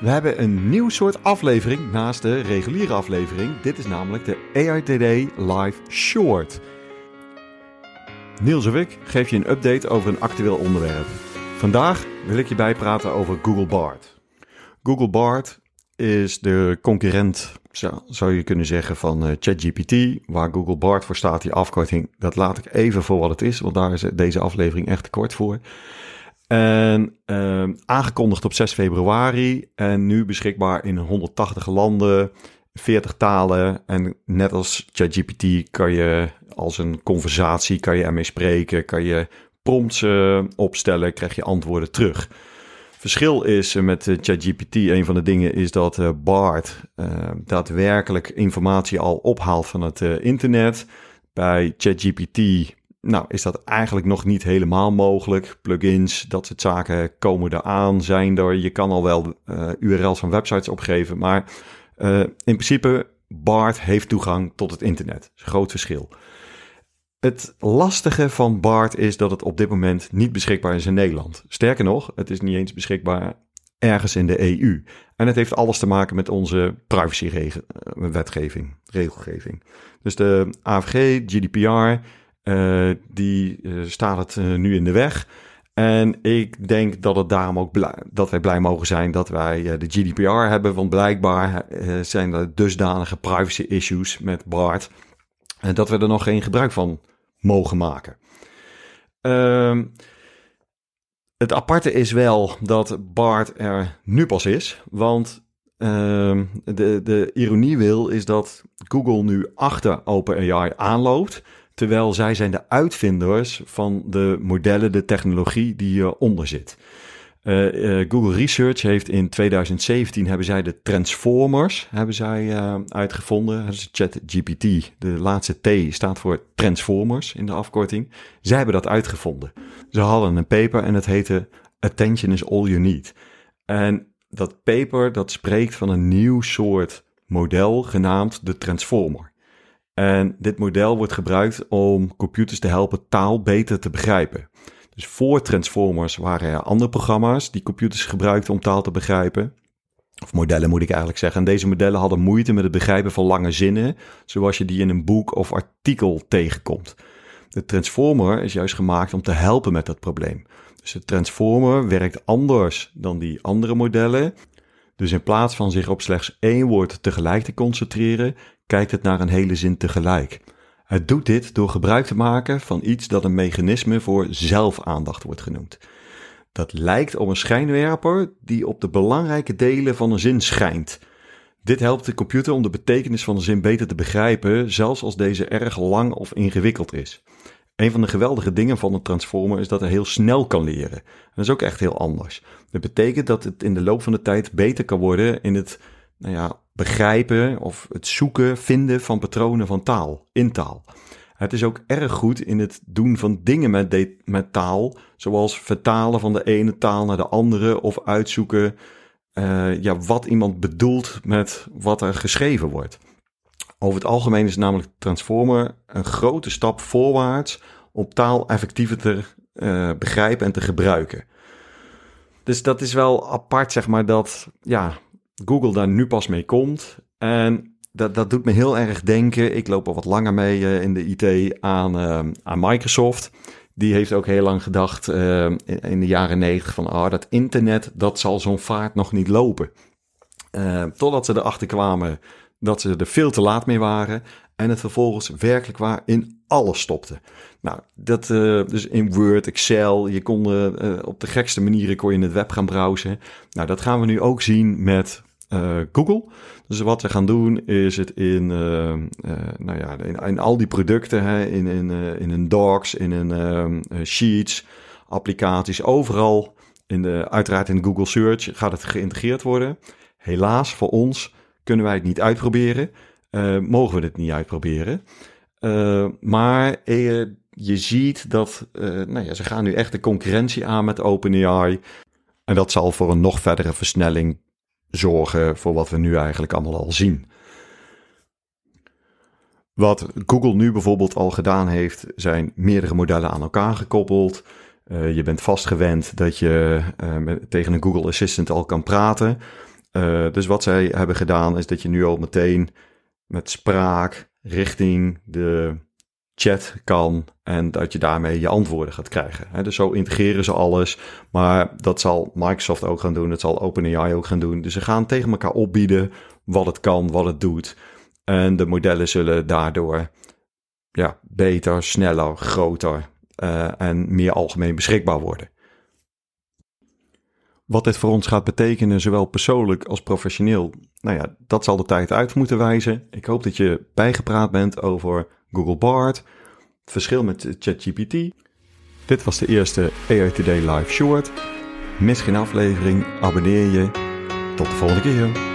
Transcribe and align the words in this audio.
we 0.00 0.08
hebben 0.08 0.42
een 0.42 0.68
nieuw 0.68 0.88
soort 0.88 1.24
aflevering 1.24 1.92
naast 1.92 2.22
de 2.22 2.40
reguliere 2.40 2.92
aflevering. 2.92 3.60
Dit 3.60 3.78
is 3.78 3.86
namelijk 3.86 4.24
de 4.24 4.50
AITD 4.54 5.30
Live 5.36 5.80
Short. 5.88 6.60
Niels 8.42 8.66
of 8.66 8.74
ik 8.74 8.98
geef 9.04 9.30
je 9.30 9.36
een 9.36 9.50
update 9.50 9.88
over 9.88 10.08
een 10.08 10.20
actueel 10.20 10.56
onderwerp. 10.56 11.06
Vandaag 11.56 12.04
wil 12.26 12.36
ik 12.36 12.46
je 12.46 12.54
bijpraten 12.54 13.12
over 13.12 13.38
Google 13.42 13.66
Bard. 13.66 14.20
Google 14.82 15.08
Bard 15.10 15.60
is 15.96 16.38
de 16.38 16.78
concurrent, 16.82 17.52
zou 18.06 18.32
je 18.32 18.42
kunnen 18.42 18.66
zeggen, 18.66 18.96
van 18.96 19.26
eh, 19.26 19.36
ChatGPT. 19.40 19.94
Waar 20.26 20.52
Google 20.52 20.76
Bard 20.76 21.04
voor 21.04 21.16
staat, 21.16 21.42
die 21.42 21.52
afkorting, 21.52 22.10
dat 22.18 22.36
laat 22.36 22.58
ik 22.58 22.74
even 22.74 23.02
voor 23.02 23.18
wat 23.18 23.30
het 23.30 23.42
is, 23.42 23.60
want 23.60 23.74
daar 23.74 23.92
is 23.92 24.04
deze 24.14 24.40
aflevering 24.40 24.88
echt 24.88 25.04
te 25.04 25.10
kort 25.10 25.34
voor. 25.34 25.58
En 26.46 27.16
uh, 27.26 27.68
aangekondigd 27.84 28.44
op 28.44 28.52
6 28.52 28.72
februari 28.72 29.70
en 29.74 30.06
nu 30.06 30.24
beschikbaar 30.24 30.84
in 30.84 30.96
180 30.96 31.66
landen, 31.66 32.30
40 32.74 33.14
talen. 33.16 33.82
En 33.86 34.16
net 34.24 34.52
als 34.52 34.88
ChatGPT 34.92 35.70
kan 35.70 35.92
je 35.92 36.28
als 36.54 36.78
een 36.78 37.02
conversatie, 37.02 37.80
kan 37.80 37.96
je 37.96 38.04
ermee 38.04 38.24
spreken, 38.24 38.84
kan 38.84 39.02
je 39.02 39.28
prompts 39.62 40.02
uh, 40.02 40.44
opstellen, 40.56 41.12
krijg 41.12 41.34
je 41.34 41.42
antwoorden 41.42 41.90
terug. 41.90 42.28
Verschil 42.90 43.42
is 43.42 43.74
met 43.74 44.16
ChatGPT, 44.20 44.74
een 44.74 45.04
van 45.04 45.14
de 45.14 45.22
dingen 45.22 45.54
is 45.54 45.70
dat 45.70 46.24
Bart 46.24 46.80
uh, 46.96 47.06
daadwerkelijk 47.44 48.28
informatie 48.28 49.00
al 49.00 49.16
ophaalt 49.16 49.66
van 49.66 49.80
het 49.80 50.00
internet. 50.00 50.86
Bij 51.32 51.74
ChatGPT 51.76 52.38
nou, 53.04 53.24
is 53.28 53.42
dat 53.42 53.64
eigenlijk 53.64 54.06
nog 54.06 54.24
niet 54.24 54.42
helemaal 54.42 54.92
mogelijk. 54.92 55.58
Plugins, 55.62 56.22
dat 56.22 56.46
soort 56.46 56.60
zaken 56.60 57.18
komen 57.18 57.52
eraan, 57.52 58.02
zijn 58.02 58.38
er. 58.38 58.54
Je 58.54 58.70
kan 58.70 58.90
al 58.90 59.02
wel 59.02 59.34
uh, 59.46 59.70
URL's 59.80 60.18
van 60.18 60.30
websites 60.30 60.68
opgeven, 60.68 61.18
maar 61.18 61.52
uh, 61.98 62.20
in 62.20 62.34
principe, 62.44 63.06
BART 63.28 63.80
heeft 63.80 64.08
toegang 64.08 64.52
tot 64.56 64.70
het 64.70 64.82
internet. 64.82 65.30
Groot 65.34 65.70
verschil. 65.70 66.08
Het 67.20 67.54
lastige 67.58 68.30
van 68.30 68.60
BART 68.60 68.98
is 68.98 69.16
dat 69.16 69.30
het 69.30 69.42
op 69.42 69.56
dit 69.56 69.68
moment 69.68 70.12
niet 70.12 70.32
beschikbaar 70.32 70.74
is 70.74 70.86
in 70.86 70.94
Nederland. 70.94 71.44
Sterker 71.48 71.84
nog, 71.84 72.12
het 72.14 72.30
is 72.30 72.40
niet 72.40 72.56
eens 72.56 72.72
beschikbaar 72.72 73.34
ergens 73.78 74.16
in 74.16 74.26
de 74.26 74.40
EU. 74.40 74.84
En 75.16 75.26
het 75.26 75.36
heeft 75.36 75.54
alles 75.54 75.78
te 75.78 75.86
maken 75.86 76.16
met 76.16 76.28
onze 76.28 76.74
privacy-wetgeving, 76.86 78.76
regelgeving. 78.90 79.62
Dus 80.02 80.14
de 80.14 80.54
AVG, 80.62 81.22
GDPR, 81.26 82.06
uh, 82.44 82.90
die 83.12 83.58
uh, 83.62 83.84
staat 83.84 84.18
het 84.18 84.36
uh, 84.36 84.54
nu 84.54 84.74
in 84.74 84.84
de 84.84 84.92
weg. 84.92 85.28
En 85.74 86.22
ik 86.22 86.68
denk 86.68 87.02
dat 87.02 87.16
het 87.16 87.28
daarom 87.28 87.58
ook 87.58 87.72
blij, 87.72 88.02
dat 88.10 88.30
wij 88.30 88.40
blij 88.40 88.60
mogen 88.60 88.86
zijn 88.86 89.10
dat 89.10 89.28
wij 89.28 89.78
de 89.78 89.86
GDPR 89.88 90.30
hebben. 90.30 90.74
Want 90.74 90.90
blijkbaar 90.90 91.66
zijn 92.02 92.32
er 92.32 92.54
dusdanige 92.54 93.16
privacy 93.16 93.62
issues 93.62 94.18
met 94.18 94.44
BART. 94.44 94.90
Dat 95.72 95.88
we 95.88 95.98
er 95.98 96.08
nog 96.08 96.22
geen 96.22 96.42
gebruik 96.42 96.72
van 96.72 97.00
mogen 97.38 97.76
maken. 97.76 98.16
Ehm, 99.20 99.84
het 101.36 101.52
aparte 101.52 101.92
is 101.92 102.12
wel 102.12 102.56
dat 102.60 102.96
BART 103.14 103.52
er 103.56 103.98
nu 104.04 104.26
pas 104.26 104.46
is. 104.46 104.82
Want 104.90 105.44
ehm, 105.76 106.44
de, 106.64 107.00
de 107.02 107.30
ironie 107.34 107.78
wil 107.78 108.08
is 108.08 108.24
dat 108.24 108.62
Google 108.88 109.22
nu 109.22 109.46
achter 109.54 110.06
OpenAI 110.06 110.72
aanloopt. 110.76 111.42
Terwijl 111.74 112.14
zij 112.14 112.34
zijn 112.34 112.50
de 112.50 112.68
uitvinders 112.68 113.62
van 113.64 114.02
de 114.06 114.38
modellen, 114.40 114.92
de 114.92 115.04
technologie 115.04 115.76
die 115.76 115.88
hieronder 115.88 116.46
zit. 116.46 116.76
Uh, 117.44 117.74
uh, 117.74 118.04
Google 118.08 118.34
Research 118.34 118.82
heeft 118.82 119.08
in 119.08 119.28
2017 119.28 120.26
hebben 120.26 120.46
zij 120.46 120.62
de 120.62 120.82
transformers 120.82 121.88
hebben 121.90 122.14
zij, 122.14 122.44
uh, 122.44 122.76
uitgevonden. 122.88 123.64
Dat 123.64 123.74
is 123.74 123.88
ChatGPT. 123.92 124.92
De 124.98 125.08
laatste 125.08 125.60
T 125.60 125.94
staat 125.94 126.18
voor 126.18 126.42
transformers 126.54 127.34
in 127.34 127.46
de 127.46 127.52
afkorting. 127.52 128.10
Zij 128.40 128.56
hebben 128.56 128.74
dat 128.74 128.86
uitgevonden. 128.86 129.52
Ze 129.90 130.00
hadden 130.00 130.36
een 130.36 130.46
paper 130.46 130.82
en 130.82 130.94
het 130.94 131.06
heette 131.06 131.48
Attention 131.80 132.32
is 132.32 132.46
all 132.46 132.62
you 132.62 132.78
need. 132.78 133.14
En 133.64 134.14
dat 134.28 134.62
paper 134.62 135.12
dat 135.12 135.30
spreekt 135.30 135.74
van 135.74 135.88
een 135.88 136.08
nieuw 136.08 136.40
soort 136.40 137.04
model 137.26 137.82
genaamd 137.82 138.46
de 138.46 138.58
transformer. 138.58 139.32
En 139.94 140.36
dit 140.38 140.58
model 140.58 140.96
wordt 140.96 141.12
gebruikt 141.12 141.68
om 141.68 142.16
computers 142.16 142.58
te 142.58 142.68
helpen 142.68 143.08
taal 143.08 143.42
beter 143.42 143.80
te 143.80 143.90
begrijpen. 143.90 144.48
Dus 144.94 145.06
voor 145.06 145.42
Transformers 145.42 146.16
waren 146.16 146.48
er 146.48 146.62
andere 146.62 146.90
programma's 146.90 147.50
die 147.50 147.62
computers 147.62 148.04
gebruikten 148.04 148.52
om 148.52 148.60
taal 148.60 148.82
te 148.82 148.90
begrijpen. 148.90 149.54
Of 150.22 150.32
modellen 150.32 150.70
moet 150.70 150.82
ik 150.82 150.88
eigenlijk 150.88 151.18
zeggen. 151.18 151.40
En 151.40 151.46
deze 151.46 151.68
modellen 151.68 152.00
hadden 152.00 152.20
moeite 152.20 152.52
met 152.52 152.62
het 152.62 152.72
begrijpen 152.72 153.12
van 153.12 153.24
lange 153.24 153.50
zinnen, 153.50 153.96
zoals 154.24 154.58
je 154.58 154.64
die 154.64 154.80
in 154.80 154.88
een 154.88 155.04
boek 155.04 155.36
of 155.36 155.52
artikel 155.52 156.22
tegenkomt. 156.28 156.94
De 157.48 157.64
Transformer 157.64 158.42
is 158.42 158.52
juist 158.52 158.74
gemaakt 158.74 159.14
om 159.14 159.22
te 159.22 159.32
helpen 159.32 159.72
met 159.72 159.86
dat 159.86 160.00
probleem. 160.00 160.44
Dus 160.80 160.92
de 160.92 161.04
Transformer 161.04 161.88
werkt 161.88 162.26
anders 162.26 162.90
dan 162.94 163.18
die 163.18 163.42
andere 163.42 163.74
modellen. 163.74 164.34
Dus 164.96 165.12
in 165.12 165.22
plaats 165.22 165.56
van 165.56 165.70
zich 165.70 165.88
op 165.88 166.02
slechts 166.02 166.36
één 166.40 166.66
woord 166.66 167.02
tegelijk 167.02 167.44
te 167.44 167.54
concentreren, 167.54 168.36
kijkt 168.66 168.90
het 168.90 169.02
naar 169.02 169.20
een 169.20 169.28
hele 169.28 169.54
zin 169.54 169.76
tegelijk. 169.76 170.40
Het 170.84 171.08
doet 171.08 171.26
dit 171.26 171.54
door 171.54 171.68
gebruik 171.68 172.06
te 172.06 172.16
maken 172.16 172.60
van 172.60 172.80
iets 172.82 173.08
dat 173.08 173.24
een 173.24 173.34
mechanisme 173.34 174.00
voor 174.00 174.26
zelfaandacht 174.30 175.22
wordt 175.22 175.40
genoemd. 175.40 175.78
Dat 176.52 176.72
lijkt 176.72 177.16
op 177.16 177.28
een 177.28 177.36
schijnwerper 177.36 178.32
die 178.40 178.66
op 178.66 178.80
de 178.80 178.88
belangrijke 178.88 179.56
delen 179.56 179.96
van 179.96 180.12
een 180.12 180.18
zin 180.18 180.40
schijnt. 180.40 180.98
Dit 181.62 181.80
helpt 181.80 182.06
de 182.06 182.14
computer 182.14 182.52
om 182.52 182.62
de 182.62 182.70
betekenis 182.70 183.24
van 183.24 183.36
een 183.36 183.42
zin 183.42 183.60
beter 183.60 183.86
te 183.86 183.94
begrijpen, 183.94 184.72
zelfs 184.72 185.02
als 185.02 185.16
deze 185.16 185.46
erg 185.46 185.78
lang 185.78 186.12
of 186.12 186.32
ingewikkeld 186.32 186.92
is. 186.92 187.22
Een 187.76 187.90
van 187.90 188.00
de 188.00 188.08
geweldige 188.08 188.52
dingen 188.52 188.78
van 188.78 188.94
een 188.94 189.02
transformer 189.02 189.60
is 189.60 189.68
dat 189.68 189.80
hij 189.80 189.88
heel 189.88 190.04
snel 190.04 190.46
kan 190.46 190.64
leren. 190.64 191.02
Dat 191.34 191.44
is 191.44 191.50
ook 191.50 191.62
echt 191.62 191.80
heel 191.80 191.98
anders. 191.98 192.42
Dat 192.70 192.80
betekent 192.80 193.26
dat 193.26 193.44
het 193.44 193.62
in 193.62 193.74
de 193.74 193.82
loop 193.82 194.02
van 194.02 194.12
de 194.12 194.22
tijd 194.22 194.52
beter 194.52 194.84
kan 194.84 194.98
worden 194.98 195.42
in 195.42 195.54
het 195.54 195.80
nou 196.18 196.34
ja, 196.34 196.60
begrijpen 196.72 197.58
of 197.58 197.86
het 197.92 198.06
zoeken, 198.06 198.58
vinden 198.58 199.00
van 199.00 199.18
patronen 199.18 199.66
van 199.66 199.82
taal, 199.82 200.28
in 200.32 200.52
taal. 200.52 200.84
Het 201.34 201.52
is 201.52 201.64
ook 201.64 201.80
erg 201.86 202.12
goed 202.12 202.40
in 202.40 202.58
het 202.58 202.80
doen 202.84 203.16
van 203.16 203.40
dingen 203.42 203.70
met, 203.70 204.08
met 204.24 204.52
taal, 204.52 204.96
zoals 205.16 205.60
vertalen 205.60 206.20
van 206.20 206.32
de 206.32 206.44
ene 206.44 206.78
taal 206.78 207.04
naar 207.04 207.16
de 207.16 207.28
andere 207.28 207.80
of 207.80 207.98
uitzoeken 208.04 208.76
uh, 209.34 209.82
ja, 209.82 209.96
wat 209.96 210.24
iemand 210.24 210.60
bedoelt 210.60 211.20
met 211.24 211.66
wat 211.72 212.02
er 212.02 212.14
geschreven 212.14 212.68
wordt. 212.68 212.98
Over 213.84 213.98
het 213.98 214.08
algemeen 214.08 214.46
is 214.46 214.56
namelijk 214.56 214.88
Transformer 214.98 215.74
een 215.86 216.04
grote 216.04 216.50
stap 216.50 216.80
voorwaarts 216.80 217.62
om 217.92 218.08
taal 218.08 218.48
effectiever 218.48 218.96
te 218.96 219.22
uh, 219.54 219.90
begrijpen 219.98 220.46
en 220.46 220.52
te 220.52 220.60
gebruiken. 220.60 221.24
Dus 222.42 222.62
dat 222.62 222.80
is 222.80 222.92
wel 222.92 223.32
apart, 223.32 223.72
zeg 223.72 223.86
maar, 223.86 224.06
dat 224.06 224.48
ja, 224.62 224.98
Google 225.44 225.72
daar 225.72 225.88
nu 225.88 226.06
pas 226.06 226.26
mee 226.26 226.44
komt. 226.44 226.96
En 227.18 227.76
dat, 227.92 228.14
dat 228.14 228.30
doet 228.30 228.44
me 228.44 228.52
heel 228.52 228.78
erg 228.78 229.02
denken. 229.02 229.56
Ik 229.56 229.68
loop 229.68 229.88
al 229.88 229.94
wat 229.94 230.04
langer 230.04 230.34
mee 230.34 230.60
uh, 230.60 230.82
in 230.82 230.94
de 230.94 231.04
IT 231.04 231.60
aan, 231.60 231.96
uh, 231.98 232.32
aan 232.42 232.60
Microsoft. 232.60 233.30
Die 233.74 233.94
heeft 233.94 234.12
ook 234.12 234.26
heel 234.26 234.42
lang 234.42 234.62
gedacht 234.62 235.08
in, 235.08 235.60
in, 235.64 236.00
de 236.00 236.06
jaren 236.06 236.38
negentig 236.38 236.74
van 236.74 236.92
oh, 236.92 237.10
dat 237.10 237.26
internet, 237.30 237.90
dat 237.94 238.18
zal 238.18 238.40
zo'n 238.40 238.58
vaart 238.58 238.94
nog 238.94 239.12
niet 239.12 239.28
lopen. 239.28 239.70
totdat 240.96 241.26
ze 241.26 241.36
erachter 241.36 241.66
kwamen 241.66 242.20
dat 242.64 242.80
ze 242.80 242.96
er 242.96 243.06
veel 243.06 243.30
te 243.30 243.40
laat 243.40 243.66
mee 243.66 243.78
waren. 243.78 244.22
En 244.56 244.70
het 244.70 244.80
vervolgens 244.80 245.28
werkelijk 245.28 245.78
waar 245.78 246.02
in 246.04 246.42
alles 246.46 246.80
stopte. 246.80 247.20
Nou, 247.60 247.80
dat 247.94 248.28
uh, 248.28 248.66
dus 248.66 248.86
in 248.86 249.12
Word, 249.12 249.46
Excel, 249.46 250.06
je 250.06 250.22
kon 250.22 250.48
uh, 250.48 250.98
op 251.04 251.20
de 251.20 251.26
gekste 251.26 251.60
manieren 251.60 251.96
kon 251.96 252.10
je 252.10 252.16
in 252.16 252.22
het 252.22 252.32
web 252.32 252.50
gaan 252.50 252.66
browsen. 252.66 253.20
Nou, 253.50 253.66
dat 253.66 253.80
gaan 253.80 254.00
we 254.00 254.06
nu 254.06 254.20
ook 254.20 254.42
zien 254.42 254.82
met 254.82 255.22
Google. 255.92 256.24
Dus 256.68 256.80
wat 256.80 257.02
we 257.02 257.08
gaan 257.08 257.26
doen 257.26 257.66
is 257.66 257.96
het 257.96 258.10
in, 258.10 258.46
nou 258.46 259.78
ja, 259.78 259.96
in, 260.02 260.16
in, 260.16 260.38
al 260.38 260.56
die 260.56 260.66
producten, 260.66 261.22
hè, 261.22 261.44
in, 261.44 261.66
in, 261.66 261.90
in 262.18 262.30
een 262.30 262.48
Docs, 262.48 262.94
in 262.94 263.10
een 263.10 263.84
Sheets, 264.04 264.66
applicaties, 265.08 265.82
overal, 265.82 266.54
in 266.86 267.02
de, 267.02 267.26
uiteraard 267.30 267.68
in 267.68 267.84
Google 267.84 268.06
Search 268.06 268.48
gaat 268.52 268.72
het 268.72 268.84
geïntegreerd 268.84 269.42
worden. 269.42 269.78
Helaas 270.16 270.74
voor 270.74 270.88
ons 270.88 271.34
kunnen 271.64 271.84
wij 271.84 271.94
het 271.94 272.02
niet 272.02 272.20
uitproberen? 272.20 272.90
Uh, 273.30 273.58
mogen 273.58 274.00
we 274.00 274.06
het 274.06 274.16
niet 274.16 274.30
uitproberen? 274.30 275.02
Uh, 275.60 276.06
maar 276.20 276.76
je 277.50 277.76
ziet 277.76 278.30
dat 278.30 278.66
nou 279.06 279.20
ja, 279.20 279.34
ze 279.34 279.44
gaan 279.44 279.64
nu 279.64 279.72
echt 279.72 279.92
de 279.92 280.00
concurrentie 280.00 280.66
aan 280.66 280.84
met 280.84 281.00
OpenAI. 281.00 281.80
En 282.44 282.54
dat 282.54 282.72
zal 282.72 282.92
voor 282.92 283.10
een 283.10 283.20
nog 283.20 283.40
verdere 283.40 283.72
versnelling 283.72 284.38
zorgen 284.90 285.56
voor 285.56 285.74
wat 285.74 285.88
we 285.88 285.98
nu 285.98 286.16
eigenlijk 286.16 286.52
allemaal 286.52 286.78
al 286.78 286.92
zien. 286.92 287.26
Wat 289.74 290.06
Google 290.26 290.54
nu 290.54 290.72
bijvoorbeeld 290.72 291.14
al 291.14 291.30
gedaan 291.30 291.68
heeft, 291.68 292.06
zijn 292.16 292.52
meerdere 292.54 292.94
modellen 292.94 293.30
aan 293.30 293.42
elkaar 293.42 293.74
gekoppeld. 293.74 294.42
Je 294.88 295.22
bent 295.24 295.40
vastgewend 295.40 296.16
dat 296.16 296.38
je 296.38 296.82
tegen 297.48 297.72
een 297.72 297.82
Google 297.82 298.06
Assistant 298.06 298.50
al 298.50 298.64
kan 298.64 298.82
praten. 298.82 299.38
Uh, 299.96 300.32
dus 300.32 300.46
wat 300.46 300.62
zij 300.62 300.84
hebben 300.84 301.16
gedaan 301.16 301.58
is 301.58 301.66
dat 301.66 301.82
je 301.82 301.88
nu 301.88 302.04
al 302.04 302.16
meteen 302.16 302.68
met 303.26 303.50
spraak 303.50 304.30
richting 304.42 305.20
de 305.24 305.76
chat 306.34 306.74
kan 306.84 307.24
en 307.42 307.70
dat 307.70 307.92
je 307.92 307.98
daarmee 307.98 308.40
je 308.40 308.48
antwoorden 308.48 308.94
gaat 308.94 309.08
krijgen. 309.08 309.64
Dus 309.64 309.74
zo 309.74 309.90
integreren 309.90 310.44
ze 310.44 310.52
alles, 310.52 310.98
maar 311.30 311.72
dat 311.76 312.00
zal 312.00 312.30
Microsoft 312.34 312.84
ook 312.84 313.00
gaan 313.00 313.14
doen, 313.14 313.30
dat 313.30 313.40
zal 313.40 313.60
OpenAI 313.60 314.14
ook 314.14 314.26
gaan 314.26 314.38
doen. 314.38 314.60
Dus 314.60 314.72
ze 314.72 314.80
gaan 314.80 315.06
tegen 315.06 315.30
elkaar 315.30 315.50
opbieden 315.50 316.12
wat 316.44 316.66
het 316.66 316.80
kan, 316.80 317.10
wat 317.10 317.24
het 317.24 317.40
doet. 317.40 317.76
En 318.24 318.56
de 318.56 318.66
modellen 318.66 319.08
zullen 319.08 319.46
daardoor 319.46 320.10
ja, 320.90 321.18
beter, 321.22 321.82
sneller, 321.82 322.36
groter 322.36 323.08
uh, 323.42 323.80
en 323.80 324.14
meer 324.14 324.32
algemeen 324.32 324.74
beschikbaar 324.74 325.20
worden. 325.20 325.48
Wat 327.64 327.84
dit 327.84 327.96
voor 327.96 328.10
ons 328.10 328.26
gaat 328.26 328.44
betekenen, 328.44 329.00
zowel 329.00 329.24
persoonlijk 329.24 329.84
als 329.84 330.02
professioneel, 330.02 330.72
nou 331.00 331.16
ja, 331.16 331.36
dat 331.46 331.64
zal 331.64 331.76
de 331.76 331.84
tijd 331.84 332.12
uit 332.12 332.34
moeten 332.34 332.58
wijzen. 332.58 333.06
Ik 333.10 333.24
hoop 333.24 333.42
dat 333.42 333.56
je 333.56 333.86
bijgepraat 333.94 334.50
bent 334.50 334.82
over 334.82 335.26
Google 335.52 335.76
Bard, 335.76 336.16
het 336.84 336.92
verschil 336.92 337.24
met 337.24 337.56
ChatGPT. 337.58 338.16
Dit 339.04 339.24
was 339.24 339.38
de 339.38 339.46
eerste 339.46 339.90
AI 340.08 340.32
Today 340.32 340.70
Live 340.70 340.90
Short. 340.90 341.32
Mis 342.00 342.20
geen 342.20 342.36
aflevering, 342.36 343.04
abonneer 343.20 343.70
je. 343.70 343.90
Tot 344.56 344.66
de 344.66 344.72
volgende 344.72 345.02
keer. 345.02 345.53